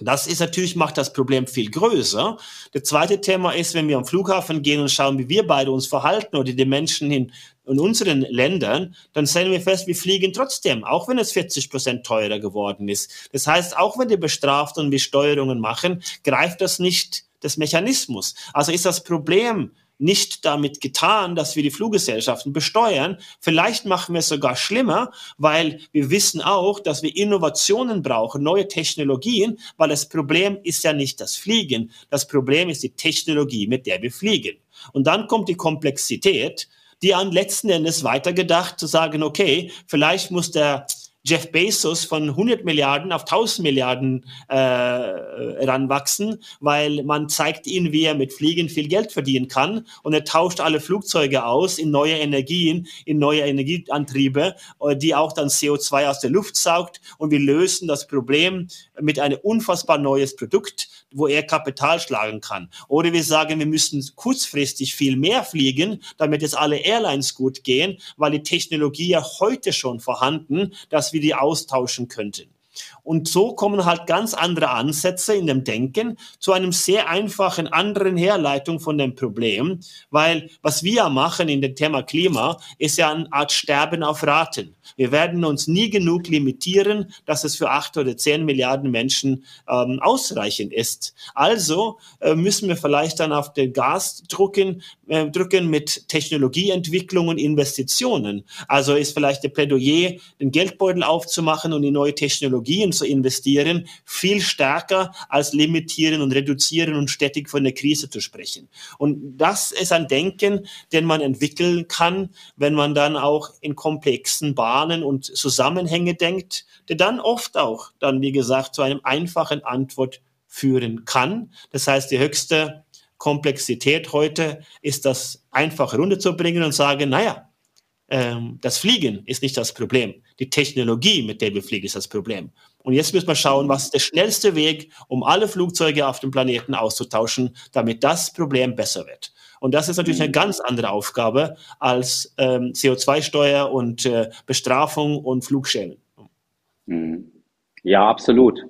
[0.01, 2.37] Das ist natürlich, macht das Problem viel größer.
[2.73, 5.87] Das zweite Thema ist, wenn wir am Flughafen gehen und schauen, wie wir beide uns
[5.87, 7.33] verhalten oder die Menschen in,
[7.67, 12.05] in unseren Ländern, dann stellen wir fest, wir fliegen trotzdem, auch wenn es 40 Prozent
[12.05, 13.31] teurer geworden ist.
[13.33, 18.35] Das heißt, auch wenn die bestraft und wir Steuerungen machen, greift das nicht des Mechanismus.
[18.53, 23.19] Also ist das Problem nicht damit getan, dass wir die Fluggesellschaften besteuern.
[23.41, 28.69] Vielleicht machen wir es sogar schlimmer, weil wir wissen auch, dass wir Innovationen brauchen, neue
[28.69, 31.91] Technologien, weil das Problem ist ja nicht das Fliegen.
[32.11, 34.57] Das Problem ist die Technologie, mit der wir fliegen.
[34.93, 36.69] Und dann kommt die Komplexität,
[37.03, 40.87] die an letzten Endes weitergedacht zu sagen, okay, vielleicht muss der
[41.27, 48.05] Jeff Bezos von 100 Milliarden auf 1000 Milliarden äh, ranwachsen, weil man zeigt ihnen, wie
[48.05, 49.87] er mit Fliegen viel Geld verdienen kann.
[50.05, 55.33] Und er tauscht alle Flugzeuge aus in neue Energien, in neue Energieantriebe, äh, die auch
[55.33, 57.01] dann CO2 aus der Luft saugt.
[57.19, 58.69] Und wir lösen das Problem
[59.01, 62.71] mit einem unfassbar neues Produkt, wo er Kapital schlagen kann.
[62.89, 67.99] Oder wir sagen, wir müssen kurzfristig viel mehr fliegen, damit es alle Airlines gut gehen,
[68.17, 72.56] weil die Technologie ja heute schon vorhanden, dass wir die austauschen könnten.
[73.07, 78.17] Und so kommen halt ganz andere Ansätze in dem Denken zu einem sehr einfachen anderen
[78.17, 79.79] Herleitung von dem Problem,
[80.11, 84.75] weil was wir machen in dem Thema Klima ist ja eine Art Sterben auf Raten.
[84.97, 90.01] Wir werden uns nie genug limitieren, dass es für acht oder zehn Milliarden Menschen ähm,
[90.03, 91.15] ausreichend ist.
[91.33, 97.39] Also äh, müssen wir vielleicht dann auf den Gas drücken, äh, drücken mit Technologieentwicklung und
[97.39, 98.43] Investitionen.
[98.67, 104.41] Also ist vielleicht der Plädoyer, den Geldbeutel aufzumachen und in neue Technologien zu investieren, viel
[104.41, 108.69] stärker als limitieren und reduzieren und stetig von der Krise zu sprechen.
[108.99, 114.55] Und das ist ein Denken, den man entwickeln kann, wenn man dann auch in komplexen
[114.55, 120.21] Bahnen und Zusammenhänge denkt, der dann oft auch dann, wie gesagt, zu einem einfachen Antwort
[120.47, 121.53] führen kann.
[121.71, 122.85] Das heißt, die höchste
[123.19, 127.49] Komplexität heute ist das einfach runterzubringen und sagen, naja,
[128.09, 130.23] ähm, das Fliegen ist nicht das Problem.
[130.39, 132.51] Die Technologie, mit der wir fliegen, ist das Problem.
[132.87, 136.31] Und jetzt müssen wir schauen, was ist der schnellste Weg, um alle Flugzeuge auf dem
[136.31, 139.33] Planeten auszutauschen, damit das Problem besser wird.
[139.59, 140.35] Und das ist natürlich eine mhm.
[140.35, 145.97] ganz andere Aufgabe als ähm, CO2-Steuer und äh, Bestrafung und Flugschämen.
[146.87, 147.33] Mhm.
[147.83, 148.61] Ja, absolut.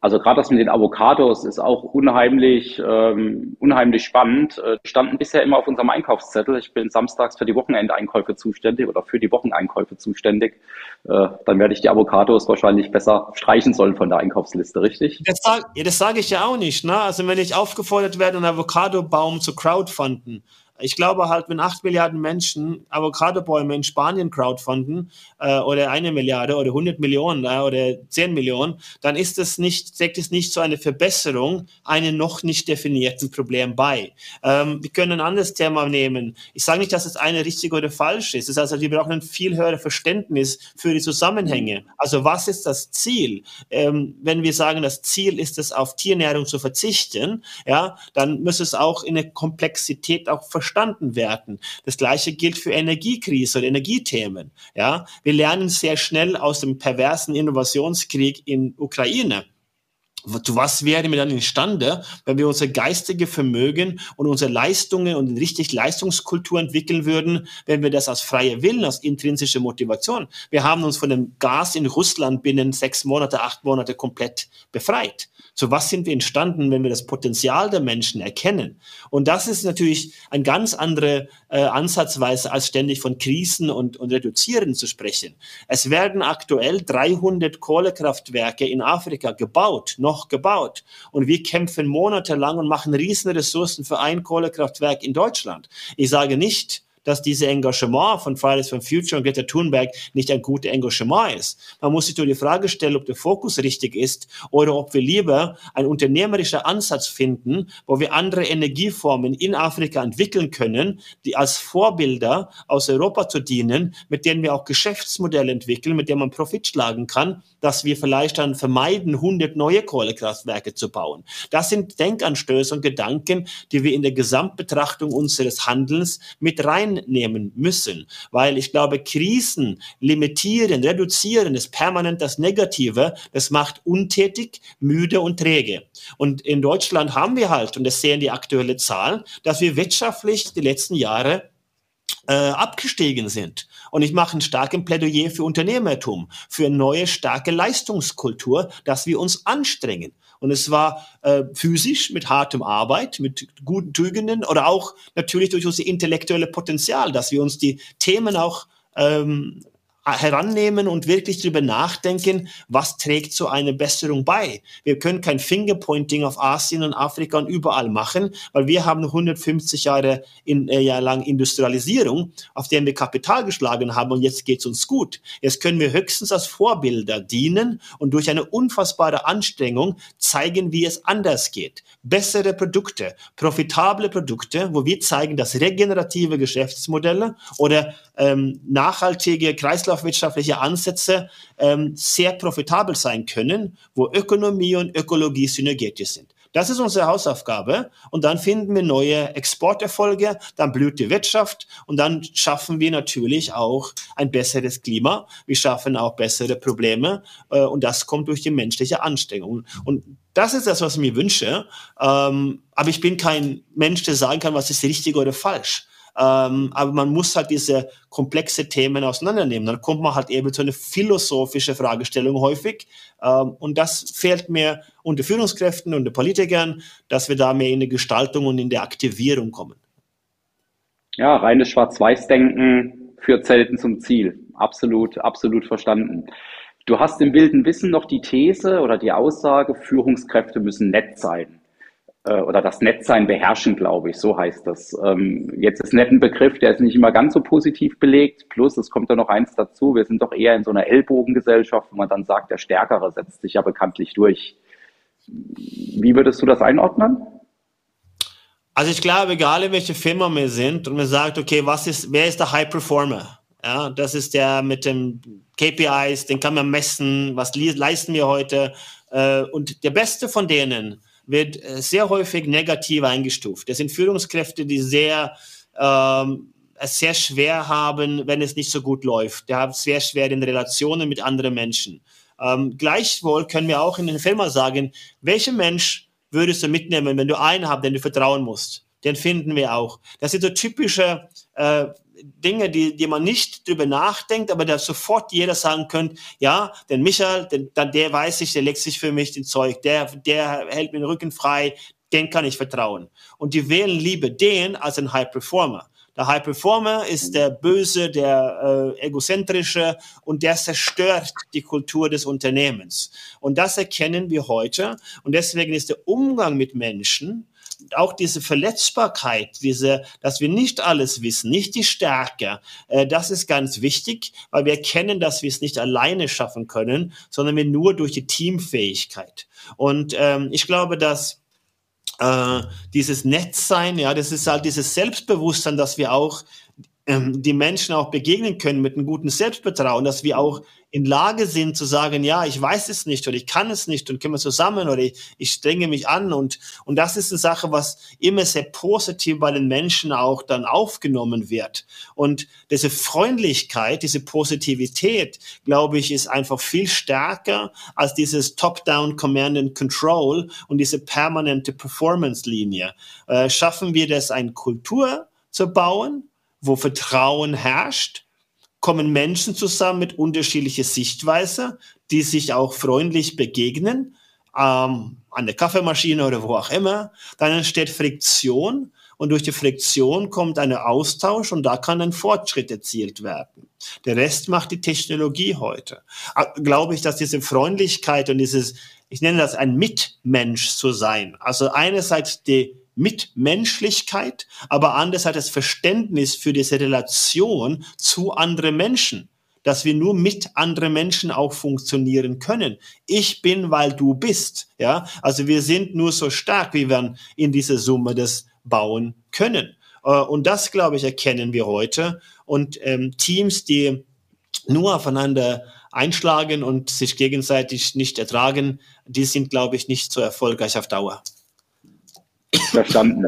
[0.00, 4.58] Also gerade das mit den Avocados ist auch unheimlich, ähm, unheimlich spannend.
[4.58, 6.56] Äh, standen bisher immer auf unserem Einkaufszettel.
[6.58, 10.60] Ich bin samstags für die Wochenendeinkäufe zuständig oder für die Wocheneinkäufe zuständig.
[11.04, 15.22] Äh, dann werde ich die Avocados wahrscheinlich besser streichen sollen von der Einkaufsliste, richtig?
[15.24, 16.84] Das sage das sag ich ja auch nicht.
[16.84, 16.96] Ne?
[16.96, 20.44] Also wenn ich aufgefordert werde, einen Avocadobaum zu crowdfunden,
[20.80, 25.10] ich glaube halt, wenn acht Milliarden Menschen Avocado-Bäume in Spanien crowdfunden
[25.40, 29.96] äh, oder eine Milliarde oder 100 Millionen äh, oder 10 Millionen, dann ist es nicht,
[29.96, 34.12] trägt es nicht zu einer Verbesserung einem noch nicht definierten Problem bei.
[34.42, 36.36] Ähm, wir können ein anderes Thema nehmen.
[36.54, 38.48] Ich sage nicht, dass es eine richtig oder falsch ist.
[38.48, 41.84] Das heißt, also, wir brauchen ein viel höheres Verständnis für die Zusammenhänge.
[41.96, 43.42] Also was ist das Ziel?
[43.70, 48.60] Ähm, wenn wir sagen, das Ziel ist es, auf Tierernährung zu verzichten, ja, dann muss
[48.60, 51.58] es auch in der Komplexität auch verstehen verstanden werden.
[51.84, 54.50] Das gleiche gilt für Energiekrise oder Energiethemen.
[54.74, 59.44] Ja, wir lernen sehr schnell aus dem perversen Innovationskrieg in Ukraine
[60.42, 65.38] zu was wären wir dann imstande, wenn wir unser geistige Vermögen und unsere Leistungen und
[65.38, 70.28] richtig Leistungskultur entwickeln würden, wenn wir das aus freier Willen, aus intrinsischer Motivation.
[70.50, 75.28] Wir haben uns von dem Gas in Russland binnen sechs Monate, acht Monate komplett befreit.
[75.54, 78.80] Zu was sind wir entstanden, wenn wir das Potenzial der Menschen erkennen?
[79.10, 84.12] Und das ist natürlich eine ganz andere äh, Ansatzweise, als ständig von Krisen und, und
[84.12, 85.34] Reduzieren zu sprechen.
[85.66, 90.84] Es werden aktuell 300 Kohlekraftwerke in Afrika gebaut, noch gebaut.
[91.10, 95.68] Und wir kämpfen monatelang und machen riesen Ressourcen für ein Kohlekraftwerk in Deutschland.
[95.96, 100.42] Ich sage nicht, dass dieses Engagement von Fridays for Future und Greta Thunberg nicht ein
[100.42, 101.58] gutes Engagement ist.
[101.80, 105.00] Man muss sich nur die Frage stellen, ob der Fokus richtig ist oder ob wir
[105.00, 111.56] lieber einen unternehmerischen Ansatz finden, wo wir andere Energieformen in Afrika entwickeln können, die als
[111.56, 116.66] Vorbilder aus Europa zu dienen, mit denen wir auch Geschäftsmodelle entwickeln, mit denen man Profit
[116.66, 121.24] schlagen kann, dass wir vielleicht dann vermeiden, 100 neue Kohlekraftwerke zu bauen.
[121.48, 127.52] Das sind Denkanstöße und Gedanken, die wir in der Gesamtbetrachtung unseres Handelns mit rein nehmen
[127.54, 135.20] müssen, weil ich glaube, Krisen limitieren, reduzieren ist permanent das Negative, das macht untätig, müde
[135.20, 135.84] und träge.
[136.16, 140.52] Und in Deutschland haben wir halt, und das sehen die aktuelle Zahlen, dass wir wirtschaftlich
[140.52, 141.50] die letzten Jahre
[142.28, 143.68] äh, abgestiegen sind.
[143.90, 149.18] Und ich mache ein starkes Plädoyer für Unternehmertum, für eine neue starke Leistungskultur, dass wir
[149.18, 150.12] uns anstrengen.
[150.40, 155.66] Und es war äh, physisch mit hartem Arbeit, mit guten Tugenden oder auch natürlich durch
[155.66, 159.62] unser intellektuelle Potenzial, dass wir uns die Themen auch ähm,
[160.12, 164.62] herannehmen und wirklich darüber nachdenken, was trägt zu einer Besserung bei.
[164.84, 169.84] Wir können kein Fingerpointing auf Asien und Afrika und überall machen, weil wir haben 150
[169.84, 174.66] Jahre in, äh, lang Industrialisierung, auf denen wir Kapital geschlagen haben und jetzt geht es
[174.66, 175.20] uns gut.
[175.40, 181.04] Jetzt können wir höchstens als Vorbilder dienen und durch eine unfassbare Anstrengung zeigen, wie es
[181.04, 181.82] anders geht.
[182.02, 190.58] Bessere Produkte, profitable Produkte, wo wir zeigen, dass regenerative Geschäftsmodelle oder ähm, nachhaltige Kreislauf kreislaufwirtschaftliche
[190.58, 196.34] Ansätze ähm, sehr profitabel sein können, wo Ökonomie und Ökologie synergetisch sind.
[196.52, 197.90] Das ist unsere Hausaufgabe.
[198.10, 203.52] Und dann finden wir neue Exporterfolge, dann blüht die Wirtschaft und dann schaffen wir natürlich
[203.52, 205.28] auch ein besseres Klima.
[205.46, 209.66] Wir schaffen auch bessere Probleme äh, und das kommt durch die menschliche Anstrengung.
[209.84, 211.66] Und das ist das, was ich mir wünsche.
[212.00, 215.87] Ähm, aber ich bin kein Mensch, der sagen kann, was ist richtig oder falsch.
[216.18, 219.66] Ähm, aber man muss halt diese komplexe Themen auseinandernehmen.
[219.66, 222.88] Dann kommt man halt eben zu einer philosophischen Fragestellung häufig.
[223.22, 227.80] Ähm, und das fehlt mir unter Führungskräften und den Politikern, dass wir da mehr in
[227.80, 229.76] die Gestaltung und in die Aktivierung kommen.
[231.16, 234.40] Ja, reines Schwarz-Weiß-Denken führt selten zum Ziel.
[234.54, 236.26] Absolut, absolut verstanden.
[236.86, 241.57] Du hast im wilden Wissen noch die These oder die Aussage, Führungskräfte müssen nett sein.
[242.28, 244.94] Äh, oder das Netzsein beherrschen, glaube ich, so heißt das.
[245.04, 248.48] Ähm, jetzt ist nett ein Begriff, der ist nicht immer ganz so positiv belegt.
[248.50, 251.88] Plus, es kommt da noch eins dazu, wir sind doch eher in so einer Ellbogengesellschaft,
[251.90, 254.56] wo man dann sagt, der Stärkere setzt sich ja bekanntlich durch.
[255.26, 257.18] Wie würdest du das einordnen?
[258.74, 262.12] Also ich glaube, egal in welche Firma wir sind und man sagt, okay, was ist,
[262.12, 263.38] wer ist der High Performer?
[263.64, 268.72] Ja, das ist der mit den KPIs, den kann man messen, was leisten wir heute.
[269.10, 273.68] Äh, und der Beste von denen wird äh, sehr häufig negativ eingestuft.
[273.68, 275.36] Das sind Führungskräfte, die sehr
[275.78, 279.48] ähm, es sehr schwer haben, wenn es nicht so gut läuft.
[279.48, 282.00] Die haben sehr schwer in Relationen mit anderen Menschen.
[282.40, 287.28] Ähm, gleichwohl können wir auch in der Firma sagen, welcher Mensch würdest du mitnehmen, wenn
[287.28, 288.88] du einen hast, den du vertrauen musst?
[289.04, 290.00] den finden wir auch.
[290.20, 291.86] Das sind so typische äh,
[292.22, 297.02] Dinge, die, die man nicht drüber nachdenkt, aber da sofort jeder sagen könnte, ja, den
[297.02, 300.92] Michael, den, der weiß ich, der legt sich für mich den Zeug, der, der hält
[300.92, 301.74] mir den Rücken frei,
[302.12, 303.08] den kann ich vertrauen.
[303.36, 305.88] Und die wählen lieber den als einen High Performer.
[306.18, 312.26] Der High Performer ist der Böse, der äh, Egozentrische und der zerstört die Kultur des
[312.26, 313.12] Unternehmens.
[313.38, 314.96] Und das erkennen wir heute.
[315.22, 317.46] Und deswegen ist der Umgang mit Menschen,
[317.94, 323.46] auch diese Verletzbarkeit, diese, dass wir nicht alles wissen, nicht die Stärke, äh, das ist
[323.46, 327.94] ganz wichtig, weil wir erkennen, dass wir es nicht alleine schaffen können, sondern wir nur
[327.94, 329.46] durch die Teamfähigkeit.
[329.76, 331.40] Und ähm, ich glaube, dass
[332.18, 332.62] äh,
[332.92, 336.42] dieses Netzsein, ja, das ist halt dieses Selbstbewusstsein, dass wir auch
[337.08, 341.46] ähm, die Menschen auch begegnen können mit einem guten Selbstvertrauen, dass wir auch in Lage
[341.46, 344.34] sind zu sagen, ja, ich weiß es nicht oder ich kann es nicht und können
[344.34, 347.98] wir zusammen oder ich, ich strenge mich an und, und das ist eine Sache, was
[348.18, 351.86] immer sehr positiv bei den Menschen auch dann aufgenommen wird.
[352.14, 359.56] Und diese Freundlichkeit, diese Positivität, glaube ich, ist einfach viel stärker als dieses Top-Down Command
[359.56, 362.94] and Control und diese permanente Performance-Linie.
[363.26, 366.28] Äh, schaffen wir das, eine Kultur zu bauen,
[366.60, 368.24] wo Vertrauen herrscht,
[368.80, 371.78] kommen Menschen zusammen mit unterschiedlicher Sichtweise,
[372.10, 374.16] die sich auch freundlich begegnen,
[374.56, 377.12] ähm, an der Kaffeemaschine oder wo auch immer.
[377.38, 382.70] Dann entsteht Friktion und durch die Friktion kommt ein Austausch und da kann ein Fortschritt
[382.70, 383.68] erzielt werden.
[384.04, 386.02] Der Rest macht die Technologie heute.
[386.36, 388.74] Äh, glaube ich, dass diese Freundlichkeit und dieses,
[389.08, 396.34] ich nenne das ein Mitmensch zu sein, also einerseits die Mitmenschlichkeit, aber andererseits das Verständnis
[396.34, 399.28] für diese Relation zu anderen Menschen,
[399.62, 402.78] dass wir nur mit anderen Menschen auch funktionieren können.
[403.06, 404.68] Ich bin, weil du bist.
[404.78, 409.76] Ja, also wir sind nur so stark, wie wir in dieser Summe das bauen können.
[410.04, 412.20] Äh, und das, glaube ich, erkennen wir heute.
[412.46, 414.04] Und ähm, Teams, die
[414.66, 420.76] nur aufeinander einschlagen und sich gegenseitig nicht ertragen, die sind, glaube ich, nicht so erfolgreich
[420.78, 421.22] auf Dauer.
[422.54, 423.26] Verstanden,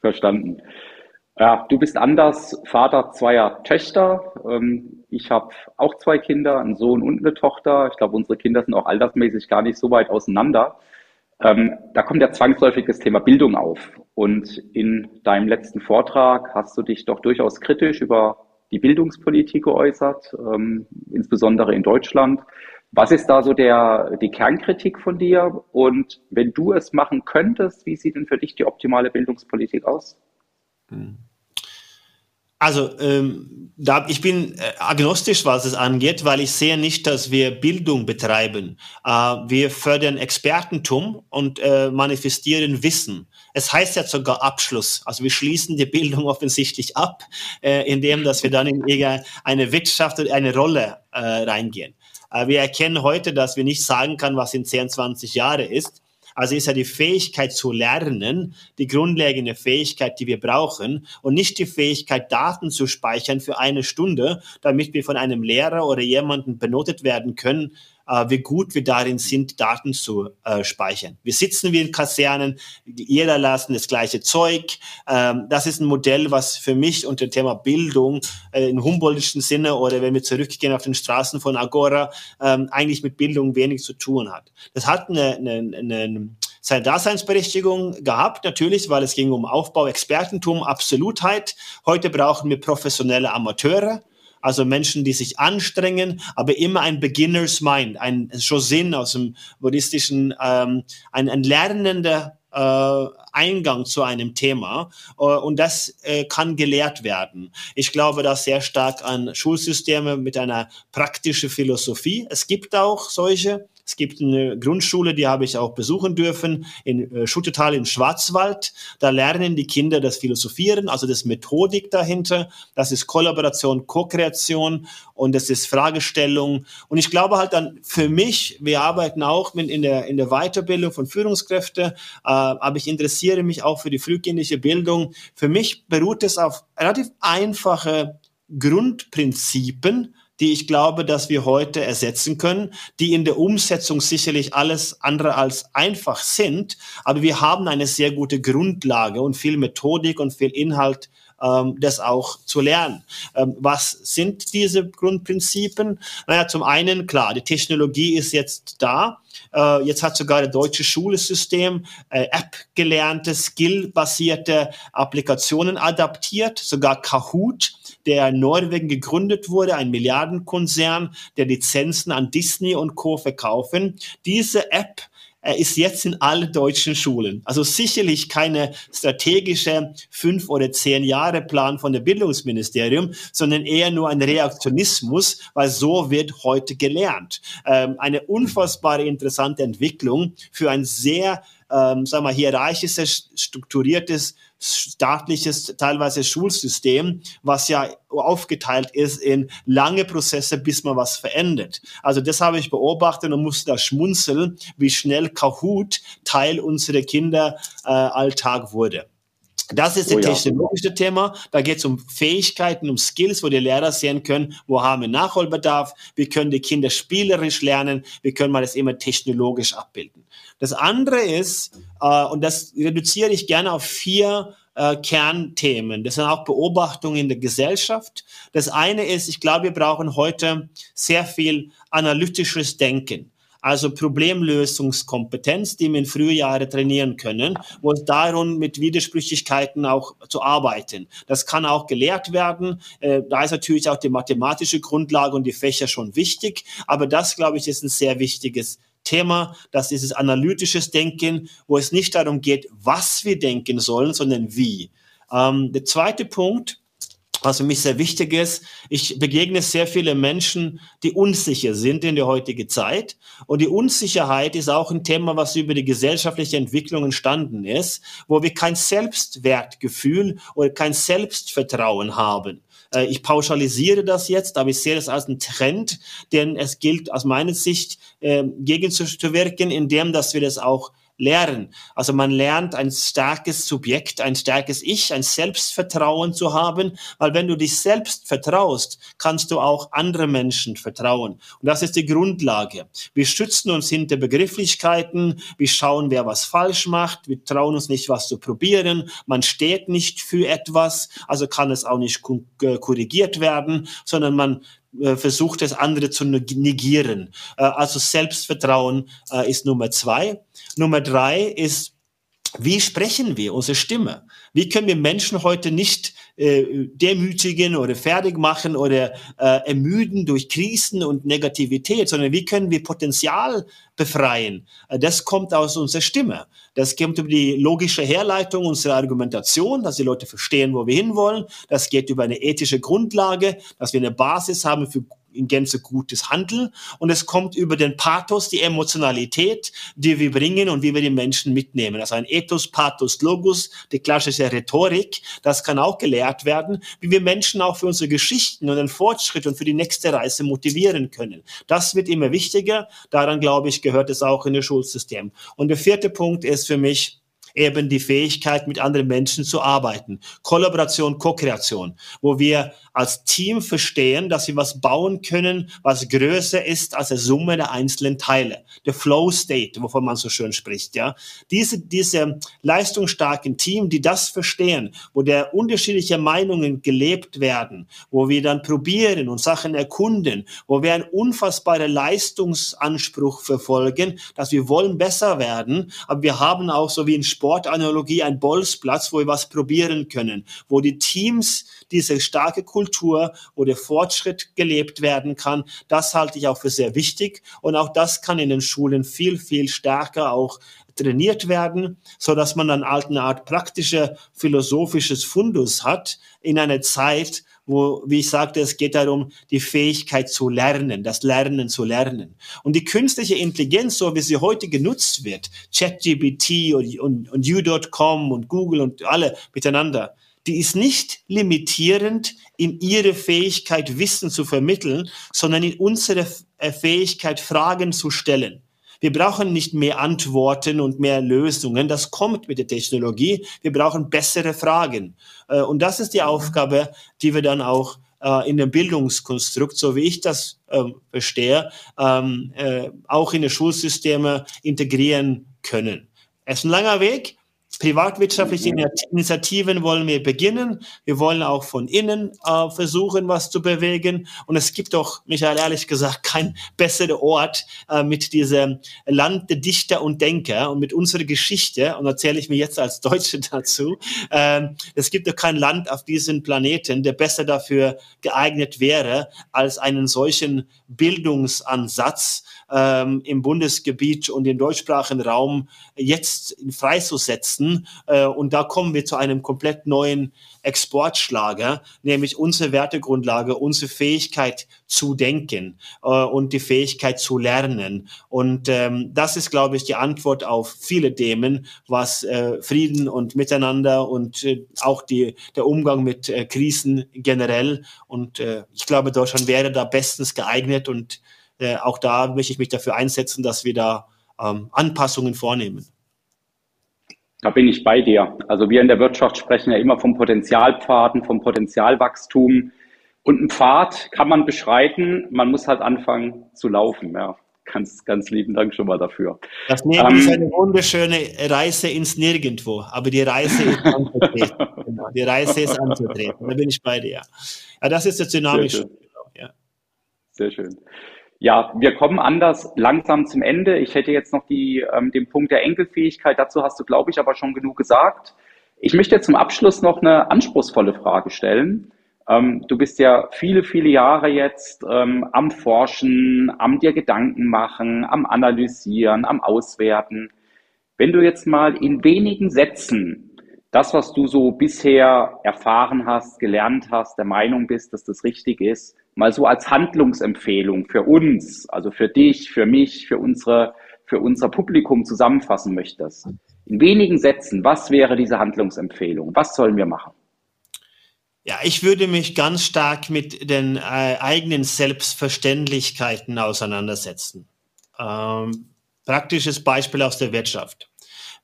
[0.00, 0.62] verstanden.
[1.38, 4.32] Ja, du bist anders, Vater zweier Töchter.
[4.48, 7.88] Ähm, ich habe auch zwei Kinder, einen Sohn und eine Tochter.
[7.90, 10.76] Ich glaube, unsere Kinder sind auch altersmäßig gar nicht so weit auseinander.
[11.40, 13.90] Ähm, da kommt ja zwangsläufig das Thema Bildung auf.
[14.14, 18.36] Und in deinem letzten Vortrag hast du dich doch durchaus kritisch über
[18.70, 22.40] die Bildungspolitik geäußert, ähm, insbesondere in Deutschland.
[22.92, 25.64] Was ist da so der, die Kernkritik von dir?
[25.72, 30.18] Und wenn du es machen könntest, wie sieht denn für dich die optimale Bildungspolitik aus?
[32.62, 37.32] Also ähm, da, ich bin äh, agnostisch, was es angeht, weil ich sehe nicht, dass
[37.32, 38.78] wir Bildung betreiben.
[39.04, 43.26] Äh, wir fördern Expertentum und äh, manifestieren Wissen.
[43.52, 45.02] Es heißt ja sogar Abschluss.
[45.06, 47.24] Also wir schließen die Bildung offensichtlich ab,
[47.62, 51.94] äh, indem dass wir dann in irgendeine Wirtschaft oder eine Rolle äh, reingehen.
[52.32, 56.02] Äh, wir erkennen heute, dass wir nicht sagen können, was in 10, 20 Jahre ist.
[56.34, 61.58] Also ist ja die Fähigkeit zu lernen, die grundlegende Fähigkeit, die wir brauchen und nicht
[61.58, 66.58] die Fähigkeit, Daten zu speichern für eine Stunde, damit wir von einem Lehrer oder jemanden
[66.58, 67.76] benotet werden können,
[68.28, 71.18] wie gut wir darin sind, Daten zu äh, speichern.
[71.22, 74.78] Wir sitzen wie in Kasernen, jeder lassen das gleiche Zeug.
[75.08, 78.20] Ähm, das ist ein Modell, was für mich unter dem Thema Bildung
[78.52, 83.02] äh, im Humboldtischen Sinne oder wenn wir zurückgehen auf den Straßen von Agora, ähm, eigentlich
[83.02, 84.52] mit Bildung wenig zu tun hat.
[84.74, 86.28] Das hat eine, eine, eine
[86.64, 91.56] seine Daseinsberechtigung gehabt, natürlich, weil es ging um Aufbau, Expertentum, Absolutheit.
[91.86, 94.02] Heute brauchen wir professionelle Amateure
[94.42, 100.34] also Menschen, die sich anstrengen, aber immer ein Beginner's Mind, ein Josin aus dem buddhistischen,
[100.40, 107.02] ähm, ein, ein lernender äh, Eingang zu einem Thema äh, und das äh, kann gelehrt
[107.02, 107.52] werden.
[107.74, 112.26] Ich glaube da sehr stark an Schulsysteme mit einer praktischen Philosophie.
[112.28, 117.14] Es gibt auch solche, es gibt eine Grundschule, die habe ich auch besuchen dürfen, in
[117.14, 118.72] äh, Schuttetal im Schwarzwald.
[119.00, 122.48] Da lernen die Kinder das Philosophieren, also das Methodik dahinter.
[122.74, 126.64] Das ist Kollaboration, Co-Kreation und das ist Fragestellung.
[126.88, 130.28] Und ich glaube halt dann für mich, wir arbeiten auch mit in der, in der
[130.28, 131.92] Weiterbildung von Führungskräften, äh,
[132.24, 135.12] aber ich interessiere mich auch für die frühkindliche Bildung.
[135.34, 138.20] Für mich beruht es auf relativ einfache
[138.58, 145.00] Grundprinzipien, die ich glaube, dass wir heute ersetzen können, die in der Umsetzung sicherlich alles
[145.02, 150.32] andere als einfach sind, aber wir haben eine sehr gute Grundlage und viel Methodik und
[150.32, 151.10] viel Inhalt
[151.42, 153.04] ähm, das auch zu lernen.
[153.34, 155.98] Ähm, was sind diese Grundprinzipien?
[156.26, 159.18] Naja, zum einen, klar, die Technologie ist jetzt da.
[159.54, 167.72] Äh, jetzt hat sogar das deutsche Schulsystem äh, App-gelernte, skill-basierte Applikationen adaptiert, sogar Kahoot
[168.06, 173.16] der in Norwegen gegründet wurde, ein Milliardenkonzern, der Lizenzen an Disney und Co.
[173.16, 173.98] verkaufen.
[174.24, 175.02] Diese App
[175.42, 177.42] er ist jetzt in allen deutschen Schulen.
[177.44, 184.08] Also sicherlich keine strategische fünf oder zehn Jahre Plan von der Bildungsministerium, sondern eher nur
[184.08, 187.42] ein Reaktionismus, weil so wird heute gelernt.
[187.66, 196.22] Ähm, eine unfassbare interessante Entwicklung für ein sehr ähm, sagen wir, hierarchisches, strukturiertes, staatliches, teilweise
[196.22, 201.82] Schulsystem, was ja aufgeteilt ist in lange Prozesse, bis man was verändert.
[202.02, 208.68] Also das habe ich beobachtet und musste da schmunzeln, wie schnell Kahoot Teil unserer Kinderalltag
[208.68, 209.11] äh, wurde.
[209.74, 210.94] Das ist oh, das technologische ja.
[210.94, 211.34] Thema.
[211.50, 215.08] Da geht es um Fähigkeiten, um Skills, wo die Lehrer sehen können, wo haben wir
[215.08, 220.24] Nachholbedarf, wie können die Kinder spielerisch lernen, wie können wir das immer technologisch abbilden.
[220.58, 226.04] Das andere ist, äh, und das reduziere ich gerne auf vier äh, Kernthemen.
[226.04, 228.24] Das sind auch Beobachtungen in der Gesellschaft.
[228.52, 233.31] Das eine ist, ich glaube, wir brauchen heute sehr viel analytisches Denken.
[233.62, 240.42] Also Problemlösungskompetenz, die wir in Frühjahre trainieren können, wo es darum mit Widersprüchlichkeiten auch zu
[240.42, 241.06] arbeiten.
[241.26, 242.82] Das kann auch gelehrt werden.
[243.00, 246.64] Äh, da ist natürlich auch die mathematische Grundlage und die Fächer schon wichtig.
[246.86, 251.76] Aber das, glaube ich, ist ein sehr wichtiges Thema, das ist das analytisches Denken, wo
[251.78, 254.90] es nicht darum geht, was wir denken sollen, sondern wie.
[255.30, 256.81] Ähm, der zweite Punkt,
[257.42, 262.16] was für mich sehr wichtig ist, ich begegne sehr viele Menschen, die unsicher sind in
[262.16, 263.16] der heutigen Zeit.
[263.46, 268.42] Und die Unsicherheit ist auch ein Thema, was über die gesellschaftliche Entwicklung entstanden ist, wo
[268.42, 272.62] wir kein Selbstwertgefühl oder kein Selbstvertrauen haben.
[272.94, 275.98] Äh, ich pauschalisiere das jetzt, aber ich sehe das als einen Trend,
[276.32, 281.72] denn es gilt aus meiner Sicht äh, gegenzuwirken, indem dass wir das auch lernen.
[281.94, 287.48] Also man lernt ein starkes Subjekt, ein starkes Ich, ein Selbstvertrauen zu haben, weil wenn
[287.48, 291.32] du dich selbst vertraust, kannst du auch andere Menschen vertrauen.
[291.32, 292.86] Und das ist die Grundlage.
[293.14, 298.08] Wir schützen uns hinter Begrifflichkeiten, wir schauen, wer was falsch macht, wir trauen uns nicht,
[298.08, 302.20] was zu probieren, man steht nicht für etwas, also kann es auch nicht
[302.62, 304.64] äh, korrigiert werden, sondern man
[305.00, 307.32] äh, versucht, das andere zu negieren.
[307.56, 309.08] Äh, also Selbstvertrauen
[309.46, 310.42] ist Nummer zwei.
[310.78, 311.92] Nummer drei ist,
[312.58, 314.26] wie sprechen wir unsere Stimme?
[314.52, 320.50] Wie können wir Menschen heute nicht äh, demütigen oder fertig machen oder äh, ermüden durch
[320.50, 323.66] Krisen und Negativität, sondern wie können wir Potenzial
[323.96, 324.66] befreien?
[324.90, 326.46] Äh, das kommt aus unserer Stimme.
[326.74, 331.46] Das kommt über die logische Herleitung unserer Argumentation, dass die Leute verstehen, wo wir hinwollen.
[331.68, 335.04] Das geht über eine ethische Grundlage, dass wir eine Basis haben für
[335.34, 340.68] in Gänze gutes Handeln und es kommt über den Pathos, die Emotionalität, die wir bringen
[340.68, 342.00] und wie wir die Menschen mitnehmen.
[342.00, 347.20] Also ein Ethos, Pathos, Logos, die klassische Rhetorik, das kann auch gelehrt werden, wie wir
[347.20, 351.42] Menschen auch für unsere Geschichten und den Fortschritt und für die nächste Reise motivieren können.
[351.66, 352.88] Das wird immer wichtiger.
[353.10, 355.32] Daran, glaube ich, gehört es auch in das Schulsystem.
[355.56, 357.21] Und der vierte Punkt ist für mich,
[357.54, 360.20] eben die Fähigkeit, mit anderen Menschen zu arbeiten.
[360.42, 366.94] Kollaboration, Co-Kreation, wo wir als Team verstehen, dass wir was bauen können, was größer ist
[366.94, 368.64] als die Summe der einzelnen Teile.
[368.84, 371.14] Der Flow State, wovon man so schön spricht, ja.
[371.50, 378.42] Diese, diese leistungsstarken Team, die das verstehen, wo der unterschiedliche Meinungen gelebt werden, wo wir
[378.42, 385.38] dann probieren und Sachen erkunden, wo wir einen unfassbaren Leistungsanspruch verfolgen, dass wir wollen besser
[385.38, 390.06] werden, aber wir haben auch so wie in Sportanalogie einen Bolzplatz, wo wir was probieren
[390.08, 396.38] können, wo die Teams diese starke Kultur, wo der Fortschritt gelebt werden kann, das halte
[396.38, 397.42] ich auch für sehr wichtig.
[397.60, 400.60] Und auch das kann in den Schulen viel, viel stärker auch
[400.94, 407.42] trainiert werden, so dass man dann eine Art praktische philosophisches Fundus hat in einer Zeit,
[407.66, 412.34] wo, wie ich sagte, es geht darum, die Fähigkeit zu lernen, das Lernen zu lernen.
[412.62, 418.32] Und die künstliche Intelligenz, so wie sie heute genutzt wird, ChatGPT und, und, und U.com
[418.32, 420.14] und Google und alle miteinander,
[420.46, 426.26] die ist nicht limitierend in ihre Fähigkeit, Wissen zu vermitteln, sondern in unsere
[426.58, 428.62] äh, Fähigkeit, Fragen zu stellen.
[429.02, 431.88] Wir brauchen nicht mehr Antworten und mehr Lösungen.
[431.88, 433.44] Das kommt mit der Technologie.
[433.60, 435.16] Wir brauchen bessere Fragen.
[435.48, 439.96] Äh, und das ist die Aufgabe, die wir dann auch äh, in dem Bildungskonstrukt, so
[439.96, 442.54] wie ich das ähm, verstehe, ähm,
[443.08, 446.06] auch in die Schulsysteme integrieren können.
[446.44, 447.36] Es ist ein langer Weg,
[447.82, 448.72] Privatwirtschaftliche.
[449.10, 450.78] Initiativen wollen wir beginnen.
[451.04, 454.28] Wir wollen auch von innen äh, versuchen, was zu bewegen.
[454.46, 459.56] Und es gibt doch, Michael, ehrlich gesagt, kein besserer Ort äh, mit diesem Land der
[459.56, 461.96] Dichter und Denker und mit unserer Geschichte.
[461.98, 463.98] Und erzähle ich mir jetzt als Deutsche dazu.
[464.30, 469.78] Äh, es gibt doch kein Land auf diesem Planeten, der besser dafür geeignet wäre, als
[469.78, 477.86] einen solchen Bildungsansatz ähm, im Bundesgebiet und im deutschsprachigen Raum jetzt freizusetzen.
[478.06, 484.66] Äh, und da kommen wir zu einem komplett neuen Exportschlager, nämlich unsere Wertegrundlage, unsere Fähigkeit
[484.86, 488.08] zu denken äh, und die Fähigkeit zu lernen.
[488.28, 493.36] Und ähm, das ist, glaube ich, die Antwort auf viele Themen, was äh, Frieden und
[493.36, 497.84] Miteinander und äh, auch die, der Umgang mit äh, Krisen generell.
[498.06, 501.20] Und äh, ich glaube, Deutschland wäre da bestens geeignet und
[501.62, 504.08] äh, auch da möchte ich mich dafür einsetzen, dass wir da
[504.40, 505.86] ähm, Anpassungen vornehmen.
[507.42, 508.38] Da bin ich bei dir.
[508.48, 512.70] Also wir in der Wirtschaft sprechen ja immer vom Potenzialpfaden, vom Potenzialwachstum.
[513.24, 517.12] Und ein Pfad kann man beschreiten, man muss halt anfangen zu laufen.
[517.12, 519.38] Ja, ganz, ganz lieben Dank schon mal dafür.
[519.68, 521.18] Das Leben ähm, ist eine wunderschöne
[521.50, 524.68] Reise ins Nirgendwo, aber die Reise ist anzutreten.
[524.86, 526.48] genau, die Reise ist anzutreten.
[526.48, 527.22] Da bin ich bei dir.
[527.82, 528.78] Ja, das ist der dynamische.
[528.78, 528.98] Sehr schön.
[529.36, 529.50] Ja.
[530.30, 530.76] Sehr schön.
[531.42, 533.76] Ja, wir kommen anders langsam zum Ende.
[533.78, 536.38] Ich hätte jetzt noch die, ähm, den Punkt der Enkelfähigkeit.
[536.38, 538.36] Dazu hast du, glaube ich, aber schon genug gesagt.
[538.78, 541.90] Ich möchte zum Abschluss noch eine anspruchsvolle Frage stellen.
[542.28, 548.04] Ähm, du bist ja viele, viele Jahre jetzt ähm, am Forschen, am dir Gedanken machen,
[548.04, 550.30] am Analysieren, am Auswerten.
[550.96, 553.36] Wenn du jetzt mal in wenigen Sätzen
[553.72, 558.60] das, was du so bisher erfahren hast, gelernt hast, der Meinung bist, dass das richtig
[558.60, 563.74] ist, mal so als Handlungsempfehlung für uns, also für dich, für mich, für unsere,
[564.06, 566.28] für unser Publikum zusammenfassen möchtest.
[566.66, 569.34] In wenigen Sätzen, was wäre diese Handlungsempfehlung?
[569.34, 570.12] Was sollen wir machen?
[571.44, 573.80] Ja, ich würde mich ganz stark mit den äh,
[574.20, 577.48] eigenen Selbstverständlichkeiten auseinandersetzen.
[577.98, 580.88] Ähm, praktisches Beispiel aus der Wirtschaft.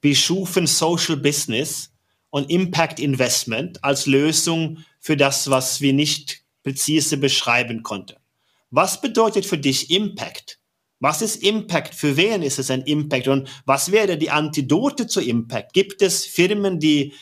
[0.01, 1.93] Wir schufen Social Business
[2.31, 8.17] und Impact Investment als Lösung für das, was wir nicht präzise beschreiben konnte.
[8.71, 10.59] Was bedeutet für dich Impact?
[11.01, 11.95] Was ist Impact?
[11.95, 13.29] Für wen ist es ein Impact?
[13.29, 15.73] Und was wäre die Antidote zu Impact?
[15.73, 17.15] Gibt es Firmen, die